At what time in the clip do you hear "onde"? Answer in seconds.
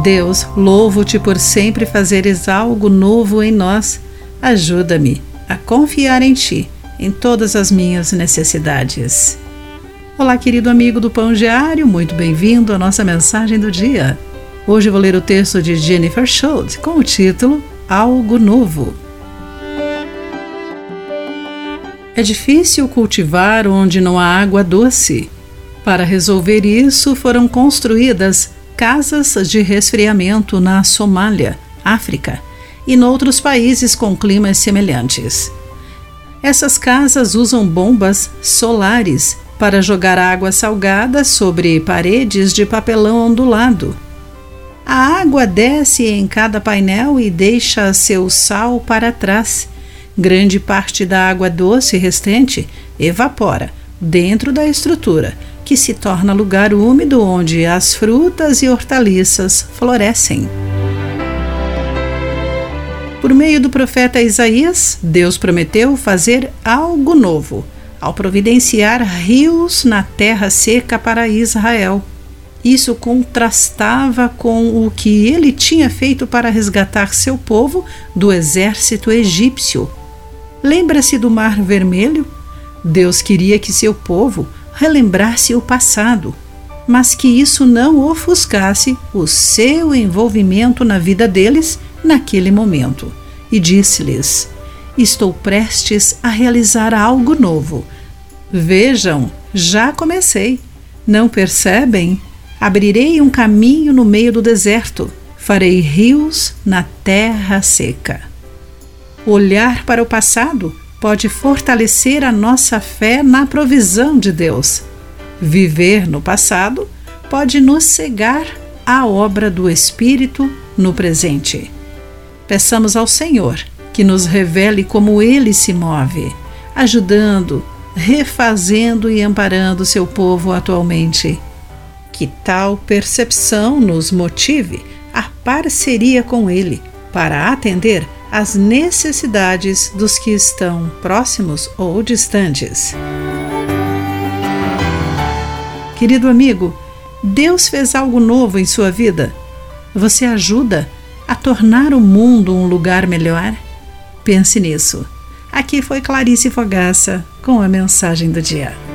23.66-24.00, 57.22-57.64